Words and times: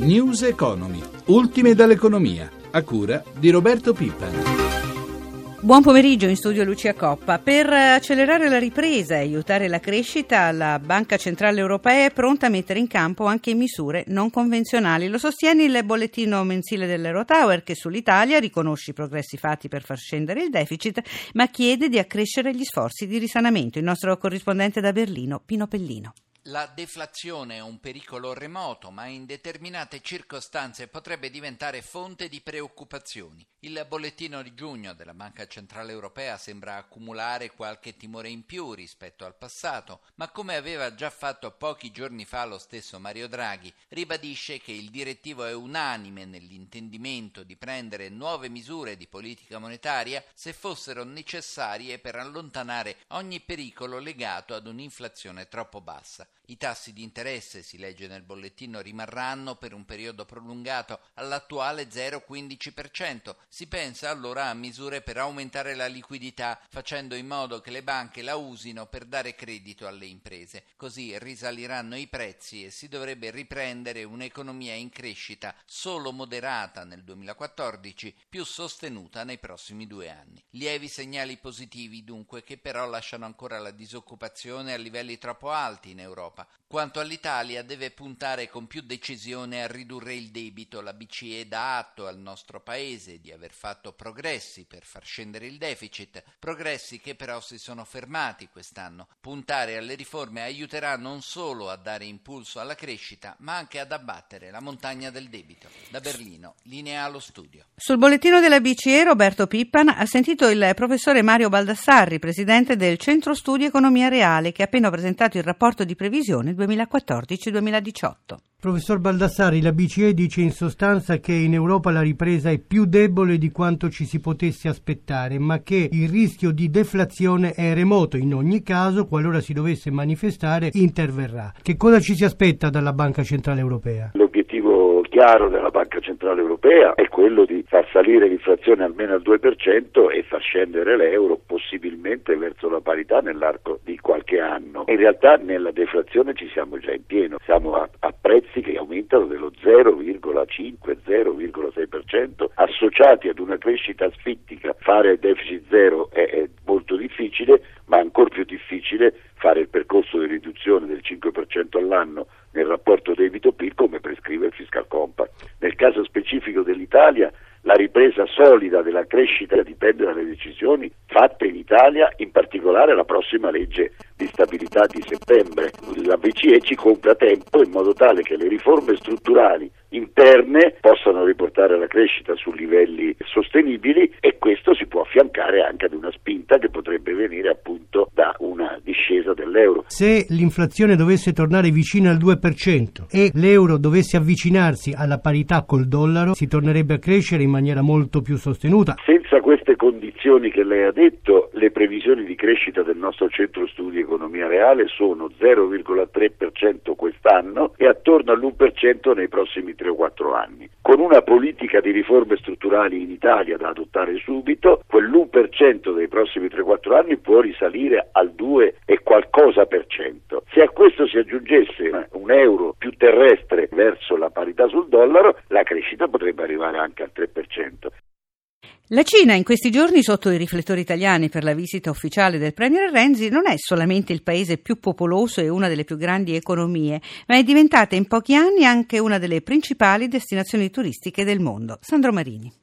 News 0.00 0.40
Economy, 0.40 1.02
ultime 1.26 1.74
dall'economia, 1.74 2.50
a 2.70 2.82
cura 2.82 3.22
di 3.38 3.50
Roberto 3.50 3.92
Pippan. 3.92 4.32
Buon 5.60 5.82
pomeriggio 5.82 6.26
in 6.26 6.36
studio 6.36 6.64
Lucia 6.64 6.94
Coppa. 6.94 7.38
Per 7.38 7.68
accelerare 7.68 8.48
la 8.48 8.58
ripresa 8.58 9.16
e 9.16 9.18
aiutare 9.18 9.68
la 9.68 9.78
crescita, 9.78 10.50
la 10.52 10.78
Banca 10.78 11.18
Centrale 11.18 11.60
Europea 11.60 12.06
è 12.06 12.12
pronta 12.12 12.46
a 12.46 12.48
mettere 12.48 12.78
in 12.78 12.86
campo 12.86 13.26
anche 13.26 13.52
misure 13.52 14.04
non 14.06 14.30
convenzionali. 14.30 15.06
Lo 15.06 15.18
sostiene 15.18 15.64
il 15.64 15.78
bollettino 15.84 16.42
mensile 16.44 16.86
dell'Eurotower 16.86 17.62
che 17.62 17.74
sull'Italia 17.74 18.38
riconosce 18.38 18.92
i 18.92 18.94
progressi 18.94 19.36
fatti 19.36 19.68
per 19.68 19.82
far 19.82 19.98
scendere 19.98 20.42
il 20.42 20.48
deficit, 20.48 21.02
ma 21.34 21.48
chiede 21.48 21.90
di 21.90 21.98
accrescere 21.98 22.54
gli 22.54 22.64
sforzi 22.64 23.06
di 23.06 23.18
risanamento. 23.18 23.76
Il 23.76 23.84
nostro 23.84 24.16
corrispondente 24.16 24.80
da 24.80 24.92
Berlino, 24.94 25.42
Pino 25.44 25.66
Pellino. 25.66 26.14
La 26.44 26.66
deflazione 26.66 27.56
è 27.56 27.60
un 27.60 27.80
pericolo 27.80 28.32
remoto, 28.32 28.90
ma 28.90 29.04
in 29.04 29.26
determinate 29.26 30.00
circostanze 30.00 30.88
potrebbe 30.88 31.28
diventare 31.28 31.82
fonte 31.82 32.30
di 32.30 32.40
preoccupazioni. 32.40 33.46
Il 33.62 33.84
bollettino 33.86 34.40
di 34.40 34.54
giugno 34.54 34.94
della 34.94 35.12
Banca 35.12 35.46
Centrale 35.46 35.92
Europea 35.92 36.38
sembra 36.38 36.76
accumulare 36.76 37.50
qualche 37.50 37.94
timore 37.94 38.30
in 38.30 38.46
più 38.46 38.72
rispetto 38.72 39.26
al 39.26 39.36
passato, 39.36 40.00
ma 40.14 40.30
come 40.30 40.56
aveva 40.56 40.94
già 40.94 41.10
fatto 41.10 41.50
pochi 41.50 41.90
giorni 41.90 42.24
fa 42.24 42.46
lo 42.46 42.56
stesso 42.56 42.98
Mario 42.98 43.28
Draghi, 43.28 43.70
ribadisce 43.88 44.60
che 44.60 44.72
il 44.72 44.88
direttivo 44.88 45.44
è 45.44 45.52
unanime 45.52 46.24
nell'intendimento 46.24 47.42
di 47.42 47.56
prendere 47.56 48.08
nuove 48.08 48.48
misure 48.48 48.96
di 48.96 49.06
politica 49.06 49.58
monetaria 49.58 50.24
se 50.32 50.54
fossero 50.54 51.04
necessarie 51.04 51.98
per 51.98 52.16
allontanare 52.16 52.96
ogni 53.08 53.40
pericolo 53.40 53.98
legato 53.98 54.54
ad 54.54 54.66
un'inflazione 54.66 55.46
troppo 55.46 55.82
bassa. 55.82 56.26
I 56.50 56.56
tassi 56.56 56.92
di 56.92 57.04
interesse, 57.04 57.62
si 57.62 57.78
legge 57.78 58.08
nel 58.08 58.22
bollettino, 58.22 58.80
rimarranno 58.80 59.54
per 59.54 59.72
un 59.72 59.84
periodo 59.84 60.24
prolungato 60.24 60.98
all'attuale 61.14 61.84
0,15%. 61.84 63.36
Si 63.48 63.68
pensa 63.68 64.10
allora 64.10 64.46
a 64.46 64.54
misure 64.54 65.00
per 65.00 65.16
aumentare 65.18 65.76
la 65.76 65.86
liquidità, 65.86 66.60
facendo 66.68 67.14
in 67.14 67.28
modo 67.28 67.60
che 67.60 67.70
le 67.70 67.84
banche 67.84 68.22
la 68.22 68.34
usino 68.34 68.86
per 68.86 69.04
dare 69.04 69.36
credito 69.36 69.86
alle 69.86 70.06
imprese. 70.06 70.64
Così 70.74 71.16
risaliranno 71.20 71.96
i 71.96 72.08
prezzi 72.08 72.64
e 72.64 72.72
si 72.72 72.88
dovrebbe 72.88 73.30
riprendere 73.30 74.02
un'economia 74.02 74.74
in 74.74 74.90
crescita 74.90 75.54
solo 75.64 76.10
moderata 76.10 76.82
nel 76.82 77.04
2014, 77.04 78.12
più 78.28 78.44
sostenuta 78.44 79.22
nei 79.22 79.38
prossimi 79.38 79.86
due 79.86 80.10
anni. 80.10 80.42
Lievi 80.50 80.88
segnali 80.88 81.36
positivi 81.36 82.02
dunque 82.02 82.42
che 82.42 82.58
però 82.58 82.88
lasciano 82.88 83.24
ancora 83.24 83.60
la 83.60 83.70
disoccupazione 83.70 84.72
a 84.72 84.76
livelli 84.76 85.16
troppo 85.16 85.52
alti 85.52 85.90
in 85.90 86.00
Europa 86.00 86.19
Europa. 86.20 86.46
Quanto 86.66 87.00
all'Italia 87.00 87.64
deve 87.64 87.90
puntare 87.90 88.48
con 88.48 88.68
più 88.68 88.82
decisione 88.82 89.64
a 89.64 89.66
ridurre 89.66 90.14
il 90.14 90.30
debito. 90.30 90.80
La 90.80 90.92
BCE 90.92 91.48
dà 91.48 91.78
atto 91.78 92.06
al 92.06 92.18
nostro 92.18 92.60
Paese 92.60 93.18
di 93.18 93.32
aver 93.32 93.50
fatto 93.50 93.92
progressi 93.92 94.66
per 94.68 94.84
far 94.84 95.04
scendere 95.04 95.46
il 95.46 95.58
deficit, 95.58 96.22
progressi 96.38 97.00
che 97.00 97.16
però 97.16 97.40
si 97.40 97.58
sono 97.58 97.84
fermati 97.84 98.48
quest'anno. 98.52 99.08
Puntare 99.20 99.78
alle 99.78 99.96
riforme 99.96 100.42
aiuterà 100.42 100.96
non 100.96 101.22
solo 101.22 101.70
a 101.70 101.76
dare 101.76 102.04
impulso 102.04 102.60
alla 102.60 102.76
crescita, 102.76 103.34
ma 103.40 103.56
anche 103.56 103.80
ad 103.80 103.90
abbattere 103.90 104.52
la 104.52 104.60
montagna 104.60 105.10
del 105.10 105.28
debito. 105.28 105.68
Da 105.88 105.98
Berlino, 105.98 106.54
linea 106.64 107.02
allo 107.02 107.18
studio. 107.18 107.64
Sul 107.74 107.98
bollettino 107.98 108.38
della 108.38 108.60
BCE 108.60 109.02
Roberto 109.02 109.48
Pippan 109.48 109.88
ha 109.88 110.06
sentito 110.06 110.46
il 110.48 110.70
professore 110.76 111.22
Mario 111.22 111.48
Baldassarri, 111.48 112.20
presidente 112.20 112.76
del 112.76 112.96
Centro 112.96 113.34
Studi 113.34 113.64
Economia 113.64 114.06
Reale, 114.06 114.52
che 114.52 114.62
ha 114.62 114.66
appena 114.66 114.88
presentato 114.88 115.36
il 115.36 115.42
rapporto 115.42 115.82
di 115.82 115.96
previsione 115.96 116.09
previsione 116.10 116.52
2014-2018. 116.52 118.14
Professor 118.60 118.98
Baldassari, 118.98 119.62
la 119.62 119.72
BCE 119.72 120.12
dice 120.12 120.42
in 120.42 120.50
sostanza 120.50 121.18
che 121.18 121.32
in 121.32 121.54
Europa 121.54 121.90
la 121.90 122.02
ripresa 122.02 122.50
è 122.50 122.58
più 122.58 122.84
debole 122.84 123.38
di 123.38 123.50
quanto 123.50 123.88
ci 123.88 124.04
si 124.04 124.18
potesse 124.18 124.68
aspettare, 124.68 125.38
ma 125.38 125.62
che 125.62 125.88
il 125.90 126.08
rischio 126.10 126.50
di 126.50 126.68
deflazione 126.68 127.52
è 127.52 127.72
remoto. 127.72 128.18
In 128.18 128.34
ogni 128.34 128.62
caso, 128.62 129.06
qualora 129.06 129.40
si 129.40 129.54
dovesse 129.54 129.90
manifestare, 129.90 130.70
interverrà. 130.72 131.54
Che 131.62 131.76
cosa 131.76 132.00
ci 132.00 132.14
si 132.14 132.24
aspetta 132.24 132.68
dalla 132.68 132.92
Banca 132.92 133.22
Centrale 133.22 133.60
Europea? 133.60 134.10
L'obiettivo 134.12 134.39
chiaro 135.20 135.50
della 135.50 135.68
Banca 135.68 136.00
Centrale 136.00 136.40
Europea 136.40 136.94
è 136.94 137.06
quello 137.08 137.44
di 137.44 137.62
far 137.68 137.86
salire 137.92 138.26
l'inflazione 138.26 138.84
almeno 138.84 139.12
al 139.12 139.20
2% 139.20 140.10
e 140.10 140.22
far 140.22 140.40
scendere 140.40 140.96
l'euro 140.96 141.38
possibilmente 141.44 142.34
verso 142.36 142.70
la 142.70 142.80
parità 142.80 143.20
nell'arco 143.20 143.80
di 143.84 143.98
qualche 143.98 144.40
anno. 144.40 144.84
In 144.86 144.96
realtà 144.96 145.36
nella 145.36 145.72
deflazione 145.72 146.32
ci 146.32 146.48
siamo 146.48 146.78
già 146.78 146.92
in 146.92 147.04
pieno, 147.04 147.36
siamo 147.44 147.74
a, 147.74 147.86
a 147.98 148.14
prezzi 148.18 148.62
che 148.62 148.78
aumentano 148.78 149.26
dello 149.26 149.52
0,5-0,6% 149.62 152.46
associati 152.54 153.28
ad 153.28 153.40
una 153.40 153.58
crescita 153.58 154.06
asfittica. 154.06 154.74
Fare 154.78 155.18
deficit 155.18 155.64
zero 155.68 156.08
è, 156.12 156.30
è 156.30 156.48
molto 156.64 156.96
difficile, 156.96 157.60
ma 157.88 157.98
ancora 157.98 158.30
più 158.30 158.44
difficile 158.44 159.12
fare 159.40 159.60
il 159.60 159.68
percorso 159.68 160.18
di 160.18 160.26
riduzione 160.26 160.86
del 160.86 161.00
5% 161.02 161.78
all'anno 161.78 162.26
nel 162.52 162.66
rapporto 162.66 163.14
debito-PIL 163.14 163.74
come 163.74 163.98
prescrive 163.98 164.46
il 164.46 164.52
Fiscal 164.52 164.86
Compact. 164.86 165.56
Nel 165.60 165.74
caso 165.76 166.04
specifico 166.04 166.62
dell'Italia 166.62 167.32
la 167.62 167.74
ripresa 167.74 168.24
solida 168.26 168.82
della 168.82 169.06
crescita 169.06 169.60
dipende 169.62 170.04
dalle 170.04 170.24
decisioni 170.24 170.90
fatte 171.06 171.46
in 171.46 171.56
Italia, 171.56 172.10
in 172.16 172.30
particolare 172.30 172.94
la 172.94 173.04
prossima 173.04 173.50
legge 173.50 173.92
di 174.16 174.26
stabilità 174.28 174.86
di 174.86 175.02
settembre. 175.02 175.70
La 176.04 176.16
BCE 176.16 176.60
ci 176.60 176.74
compra 176.74 177.14
tempo 177.14 177.62
in 177.62 177.70
modo 177.70 177.92
tale 177.92 178.22
che 178.22 178.36
le 178.36 178.48
riforme 178.48 178.96
strutturali 178.96 179.70
interne 179.90 180.76
possano 180.80 181.24
riportare 181.24 181.78
la 181.78 181.86
crescita 181.86 182.34
su 182.34 182.52
livelli 182.52 183.14
sostenibili 183.24 184.12
e 184.20 184.36
questo 184.38 184.74
si 184.74 184.86
può 184.86 185.02
affiancare 185.02 185.62
anche 185.62 185.86
ad 185.86 185.94
una 185.94 186.10
spinta 186.12 186.58
che 186.58 186.68
potrebbe 186.68 187.12
venire 187.12 187.48
appunto 187.50 188.10
da 188.14 188.34
una 188.38 188.78
discesa 188.82 189.34
dell'euro. 189.34 189.84
Se 189.86 190.26
l'inflazione 190.28 190.96
dovesse 190.96 191.32
tornare 191.32 191.70
vicina 191.70 192.10
al 192.10 192.18
2% 192.18 193.06
e 193.10 193.30
l'euro 193.34 193.78
dovesse 193.78 194.16
avvicinarsi 194.16 194.92
alla 194.96 195.18
parità 195.18 195.64
col 195.64 195.86
dollaro, 195.86 196.34
si 196.34 196.46
tornerebbe 196.46 196.94
a 196.94 196.98
crescere 196.98 197.42
in 197.42 197.50
maniera 197.50 197.82
molto 197.82 198.20
più 198.20 198.36
sostenuta. 198.36 198.94
Senza 199.04 199.40
queste 199.40 199.59
condizioni 200.20 200.50
che 200.50 200.64
lei 200.64 200.82
ha 200.82 200.92
detto, 200.92 201.48
le 201.54 201.70
previsioni 201.70 202.24
di 202.24 202.34
crescita 202.34 202.82
del 202.82 202.96
nostro 202.96 203.30
centro 203.30 203.66
studi 203.68 204.00
economia 204.00 204.46
reale 204.46 204.86
sono 204.86 205.30
0,3% 205.40 206.94
quest'anno 206.94 207.72
e 207.76 207.86
attorno 207.86 208.32
all'1% 208.32 209.14
nei 209.14 209.28
prossimi 209.28 209.74
3 209.74 209.88
o 209.88 209.94
4 209.94 210.34
anni. 210.34 210.68
Con 210.82 211.00
una 211.00 211.22
politica 211.22 211.80
di 211.80 211.90
riforme 211.90 212.36
strutturali 212.36 213.00
in 213.00 213.10
Italia 213.10 213.56
da 213.56 213.68
adottare 213.68 214.16
subito, 214.18 214.82
quell'1% 214.86 215.94
dei 215.94 216.08
prossimi 216.08 216.48
3-4 216.48 216.92
anni 216.94 217.16
può 217.16 217.40
risalire 217.40 218.08
al 218.12 218.32
2 218.32 218.74
e 218.84 219.00
qualcosa 219.02 219.64
per 219.64 219.86
cento. 219.86 220.42
Se 220.52 220.60
a 220.60 220.68
questo 220.68 221.06
si 221.06 221.16
aggiungesse 221.16 222.08
un 222.12 222.30
euro 222.30 222.74
più 222.76 222.90
terrestre 222.90 223.68
verso 223.72 224.16
la 224.16 224.28
parità 224.28 224.68
sul 224.68 224.88
dollaro, 224.88 225.38
la 225.48 225.62
crescita 225.62 226.08
potrebbe 226.08 226.42
arrivare 226.42 226.76
anche 226.76 227.02
al 227.02 227.12
3%. 227.14 227.88
La 228.92 229.04
Cina 229.04 229.34
in 229.34 229.44
questi 229.44 229.70
giorni 229.70 230.02
sotto 230.02 230.30
i 230.30 230.36
riflettori 230.36 230.80
italiani 230.80 231.28
per 231.28 231.44
la 231.44 231.54
visita 231.54 231.90
ufficiale 231.90 232.38
del 232.38 232.52
Premier 232.52 232.90
Renzi 232.90 233.28
non 233.28 233.46
è 233.46 233.54
solamente 233.56 234.12
il 234.12 234.24
paese 234.24 234.58
più 234.58 234.80
popoloso 234.80 235.40
e 235.40 235.48
una 235.48 235.68
delle 235.68 235.84
più 235.84 235.96
grandi 235.96 236.34
economie, 236.34 237.00
ma 237.28 237.36
è 237.36 237.44
diventata 237.44 237.94
in 237.94 238.08
pochi 238.08 238.34
anni 238.34 238.64
anche 238.64 238.98
una 238.98 239.18
delle 239.18 239.42
principali 239.42 240.08
destinazioni 240.08 240.70
turistiche 240.70 241.22
del 241.22 241.38
mondo. 241.38 241.78
Sandro 241.80 242.10
Marini. 242.10 242.59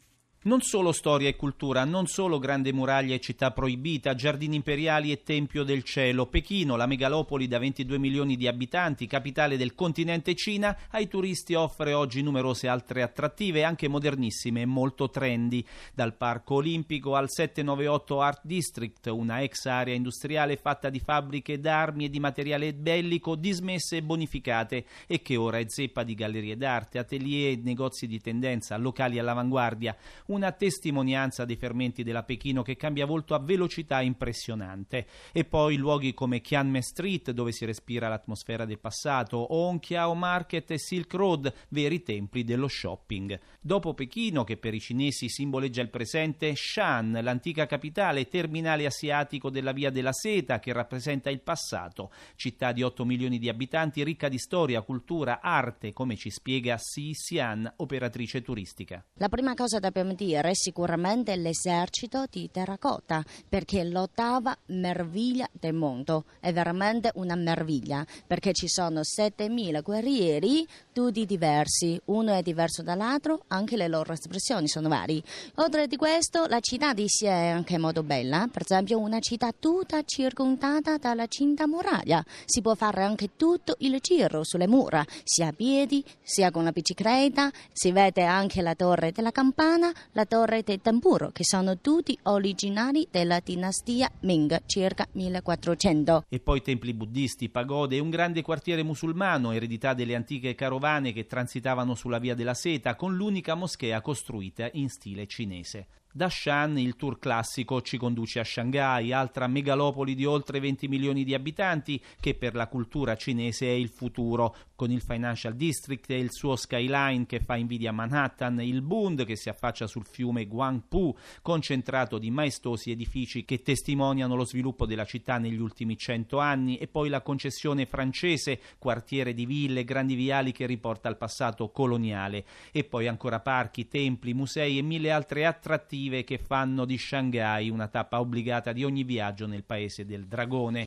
Non 0.47 0.61
solo 0.61 0.93
storia 0.93 1.27
e 1.27 1.35
cultura, 1.35 1.83
non 1.83 2.07
solo 2.07 2.39
grande 2.39 2.71
muraglia 2.71 3.13
e 3.13 3.19
città 3.19 3.51
proibita, 3.51 4.15
giardini 4.15 4.55
imperiali 4.55 5.11
e 5.11 5.21
tempio 5.21 5.65
del 5.65 5.83
cielo, 5.83 6.27
Pechino, 6.27 6.77
la 6.77 6.85
megalopoli 6.85 7.49
da 7.49 7.59
22 7.59 7.97
milioni 7.97 8.37
di 8.37 8.47
abitanti, 8.47 9.07
capitale 9.07 9.57
del 9.57 9.75
continente 9.75 10.35
Cina, 10.35 10.77
ai 10.91 11.09
turisti 11.09 11.53
offre 11.53 11.91
oggi 11.91 12.21
numerose 12.21 12.69
altre 12.69 13.01
attrattive, 13.01 13.65
anche 13.65 13.89
modernissime 13.89 14.61
e 14.61 14.65
molto 14.65 15.09
trendy, 15.09 15.65
dal 15.93 16.15
parco 16.15 16.55
olimpico 16.55 17.15
al 17.15 17.29
798 17.29 18.21
Art 18.21 18.39
District, 18.45 19.07
una 19.07 19.41
ex 19.41 19.65
area 19.65 19.95
industriale 19.95 20.55
fatta 20.55 20.89
di 20.89 21.01
fabbriche 21.01 21.59
d'armi 21.59 22.05
e 22.05 22.09
di 22.09 22.21
materiale 22.21 22.73
bellico 22.73 23.35
dismesse 23.35 23.97
e 23.97 24.01
bonificate 24.01 24.85
e 25.07 25.21
che 25.21 25.35
ora 25.35 25.57
è 25.57 25.65
zeppa 25.67 26.03
di 26.03 26.15
gallerie 26.15 26.55
d'arte, 26.55 26.99
atelier 26.99 27.51
e 27.51 27.61
negozi 27.61 28.07
di 28.07 28.21
tendenza, 28.21 28.77
locali 28.77 29.19
all'avanguardia. 29.19 29.93
Un 30.27 30.35
una 30.37 30.51
testimonianza 30.51 31.45
dei 31.45 31.55
fermenti 31.55 32.03
della 32.03 32.23
Pechino 32.23 32.61
che 32.61 32.77
cambia 32.77 33.05
volto 33.05 33.33
a 33.33 33.39
velocità 33.39 34.01
impressionante. 34.01 35.07
E 35.31 35.43
poi 35.43 35.75
luoghi 35.75 36.13
come 36.13 36.41
Kianme 36.41 36.81
Street, 36.81 37.31
dove 37.31 37.51
si 37.51 37.65
respira 37.65 38.07
l'atmosfera 38.07 38.65
del 38.65 38.79
passato, 38.79 39.37
o 39.37 39.65
Onkiao 39.65 40.13
Market 40.13 40.71
e 40.71 40.77
Silk 40.77 41.13
Road, 41.13 41.51
veri 41.69 42.03
templi 42.03 42.43
dello 42.43 42.67
shopping. 42.67 43.37
Dopo 43.59 43.95
Pechino, 43.95 44.43
che 44.43 44.57
per 44.57 44.75
i 44.75 44.79
cinesi 44.79 45.27
simboleggia 45.27 45.81
il 45.81 45.89
presente, 45.89 46.53
Shan, 46.55 47.19
l'antica 47.21 47.65
capitale, 47.65 48.27
terminale 48.27 48.85
asiatico 48.85 49.49
della 49.49 49.71
Via 49.71 49.89
della 49.89 50.13
Seta, 50.13 50.59
che 50.59 50.71
rappresenta 50.71 51.31
il 51.31 51.41
passato, 51.41 52.11
città 52.35 52.71
di 52.71 52.83
8 52.83 53.03
milioni 53.03 53.39
di 53.39 53.49
abitanti, 53.49 54.03
ricca 54.03 54.29
di 54.29 54.37
storia, 54.37 54.83
cultura, 54.83 55.41
arte, 55.41 55.93
come 55.93 56.15
ci 56.15 56.29
spiega 56.29 56.77
Si 56.77 57.11
Xian, 57.11 57.73
operatrice 57.77 58.43
turistica. 58.43 59.03
La 59.15 59.29
prima 59.29 59.55
cosa 59.55 59.79
dobbiamo 59.79 60.13
dire 60.27 60.53
sicuramente 60.53 61.35
l'esercito 61.37 62.25
di 62.29 62.49
terracotta, 62.51 63.23
perché 63.47 63.85
l'ottava 63.85 64.55
meraviglia 64.67 65.47
del 65.51 65.73
mondo, 65.73 66.25
è 66.41 66.51
veramente 66.51 67.11
una 67.15 67.35
meraviglia, 67.35 68.05
perché 68.25 68.51
ci 68.51 68.67
sono 68.67 69.03
7000 69.03 69.79
guerrieri, 69.79 70.67
tutti 70.91 71.25
diversi, 71.25 71.99
uno 72.05 72.33
è 72.33 72.41
diverso 72.41 72.83
dall'altro, 72.83 73.43
anche 73.47 73.77
le 73.77 73.87
loro 73.87 74.11
espressioni 74.11 74.67
sono 74.67 74.89
varie. 74.89 75.23
Oltre 75.55 75.87
di 75.87 75.95
questo, 75.95 76.45
la 76.47 76.59
città 76.59 76.93
di 76.93 77.07
sé 77.07 77.27
è 77.27 77.47
anche 77.47 77.77
molto 77.77 78.03
bella, 78.03 78.49
per 78.51 78.63
esempio 78.63 78.99
una 78.99 79.19
città 79.19 79.53
tutta 79.57 80.03
circondata 80.03 80.97
dalla 80.97 81.27
cinta 81.27 81.67
muraglia, 81.67 82.23
si 82.45 82.61
può 82.61 82.75
fare 82.75 83.03
anche 83.03 83.29
tutto 83.37 83.75
il 83.79 83.97
giro 84.01 84.43
sulle 84.43 84.67
mura, 84.67 85.05
sia 85.23 85.47
a 85.47 85.53
piedi, 85.53 86.03
sia 86.21 86.51
con 86.51 86.65
la 86.65 86.71
bicicletta, 86.71 87.49
si 87.71 87.91
vede 87.93 88.23
anche 88.23 88.61
la 88.61 88.75
torre 88.75 89.11
della 89.13 89.31
campana, 89.31 89.91
la 90.17 90.25
torre 90.25 90.63
del 90.63 90.81
tamburo, 90.81 91.29
che 91.31 91.43
sono 91.43 91.77
tutti 91.77 92.17
originari 92.23 93.07
della 93.11 93.39
dinastia 93.39 94.09
Ming, 94.21 94.63
circa 94.65 95.07
1400. 95.11 96.25
E 96.27 96.39
poi 96.39 96.63
templi 96.63 96.91
buddisti, 96.95 97.49
pagode 97.49 97.97
e 97.97 97.99
un 97.99 98.09
grande 98.09 98.41
quartiere 98.41 98.81
musulmano, 98.81 99.51
eredità 99.51 99.93
delle 99.93 100.15
antiche 100.15 100.55
carovane 100.55 101.13
che 101.13 101.27
transitavano 101.27 101.93
sulla 101.93 102.17
via 102.17 102.33
della 102.33 102.55
seta, 102.55 102.95
con 102.95 103.15
l'unica 103.15 103.53
moschea 103.53 104.01
costruita 104.01 104.67
in 104.73 104.89
stile 104.89 105.27
cinese. 105.27 105.85
Da 106.17 106.29
Shan 106.31 106.79
il 106.79 106.95
tour 106.95 107.19
classico 107.19 107.79
ci 107.83 107.97
conduce 107.97 108.39
a 108.39 108.43
Shanghai, 108.43 109.11
altra 109.13 109.45
megalopoli 109.45 110.15
di 110.15 110.25
oltre 110.25 110.59
20 110.59 110.87
milioni 110.87 111.23
di 111.23 111.35
abitanti 111.35 112.01
che 112.19 112.33
per 112.33 112.55
la 112.55 112.65
cultura 112.65 113.15
cinese 113.15 113.67
è 113.67 113.73
il 113.73 113.89
futuro, 113.89 114.55
con 114.73 114.89
il 114.89 115.01
Financial 115.01 115.55
District 115.55 116.09
e 116.09 116.17
il 116.17 116.31
suo 116.31 116.55
skyline 116.55 117.27
che 117.27 117.39
fa 117.39 117.55
invidia 117.55 117.91
a 117.91 117.93
Manhattan, 117.93 118.61
il 118.61 118.81
Bund 118.81 119.25
che 119.25 119.35
si 119.35 119.49
affaccia 119.49 119.85
sul 119.85 120.07
fiume 120.07 120.47
Guangpu, 120.47 121.15
concentrato 121.43 122.17
di 122.17 122.31
maestosi 122.31 122.89
edifici 122.89 123.45
che 123.45 123.61
testimoniano 123.61 124.35
lo 124.35 124.45
sviluppo 124.45 124.87
della 124.87 125.05
città 125.05 125.37
negli 125.37 125.59
ultimi 125.59 125.97
cento 125.97 126.39
anni, 126.39 126.77
e 126.77 126.87
poi 126.87 127.09
la 127.09 127.21
concessione 127.21 127.85
francese, 127.85 128.59
quartiere 128.79 129.35
di 129.35 129.45
ville, 129.45 129.83
grandi 129.83 130.15
viali 130.15 130.51
che 130.51 130.65
riporta 130.65 131.09
al 131.09 131.17
passato 131.17 131.69
coloniale, 131.69 132.43
e 132.71 132.83
poi 132.85 133.07
ancora 133.07 133.39
parchi, 133.39 133.87
templi, 133.87 134.33
musei 134.33 134.79
e 134.79 134.81
mille 134.81 135.11
altre 135.11 135.45
attrattive 135.45 136.05
iniziative 136.07 136.23
che 136.23 136.37
fanno 136.37 136.85
di 136.85 136.97
Shanghai 136.97 137.69
una 137.69 137.87
tappa 137.87 138.19
obbligata 138.19 138.71
di 138.71 138.83
ogni 138.83 139.03
viaggio 139.03 139.45
nel 139.45 139.63
paese 139.63 140.05
del 140.05 140.25
dragone. 140.25 140.86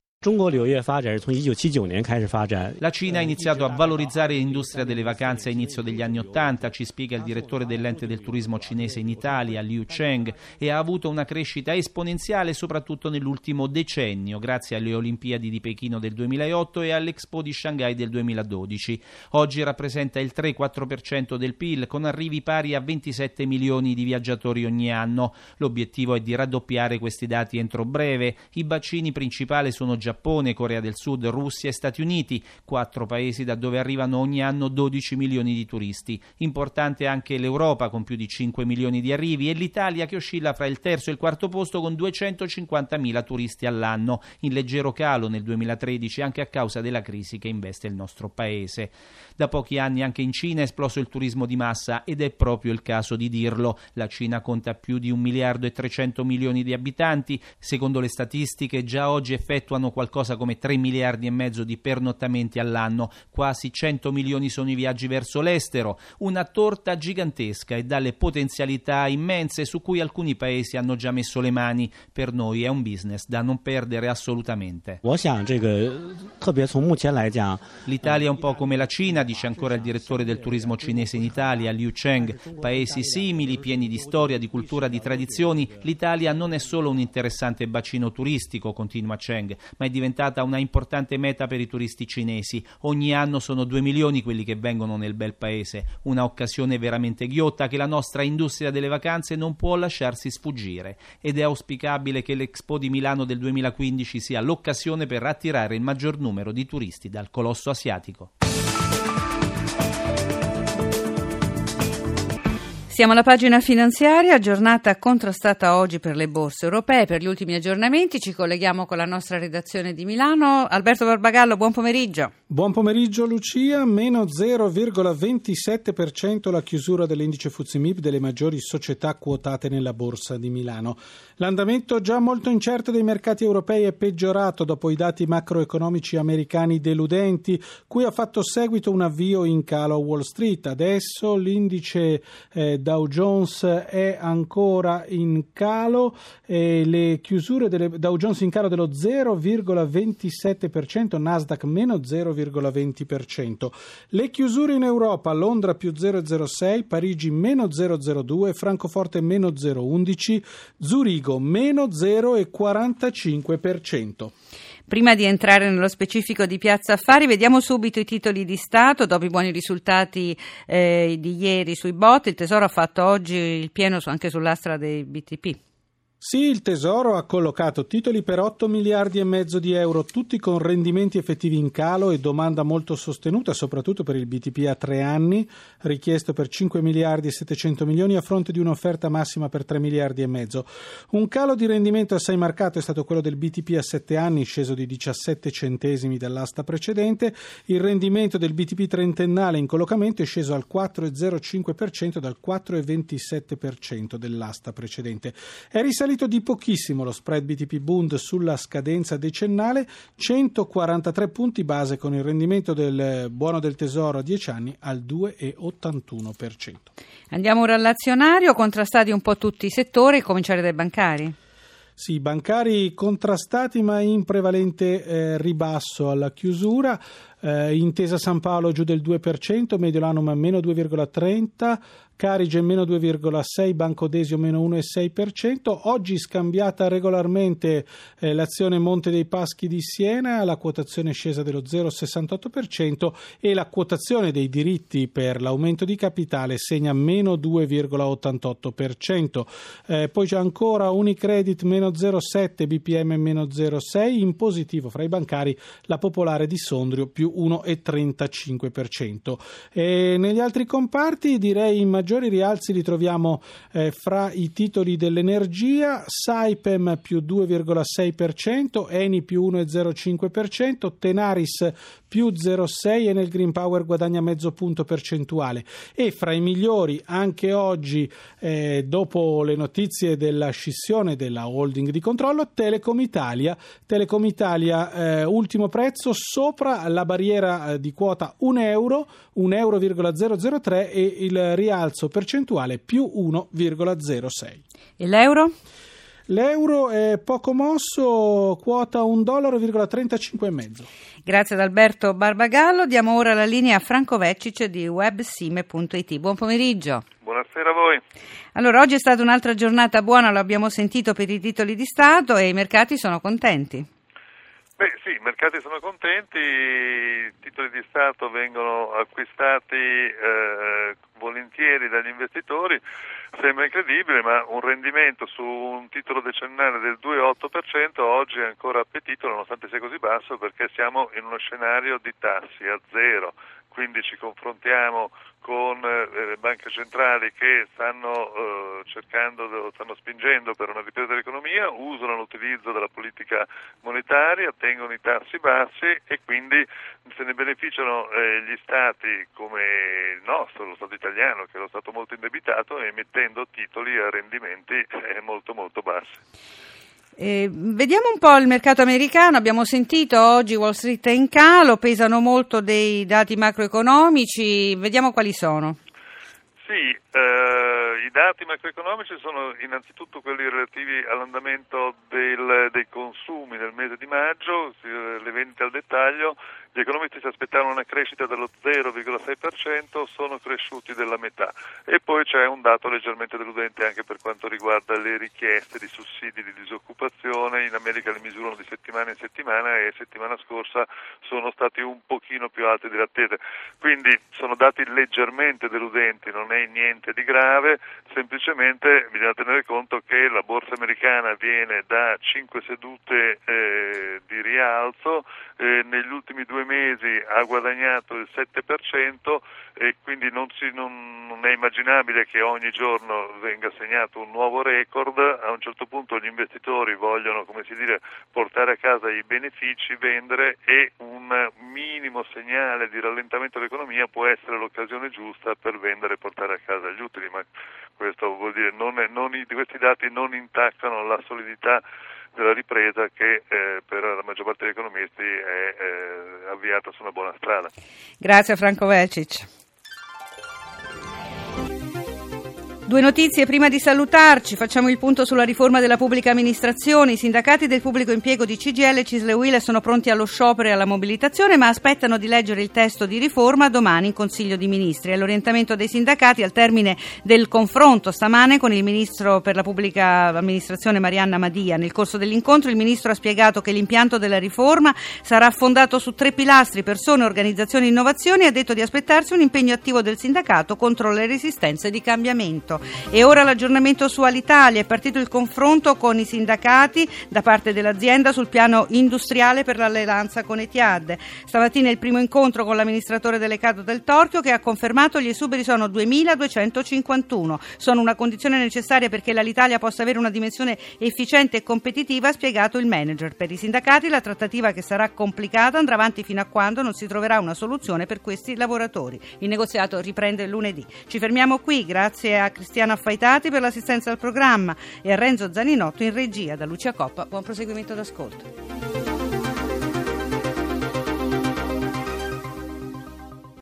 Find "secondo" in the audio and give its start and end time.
57.61-58.01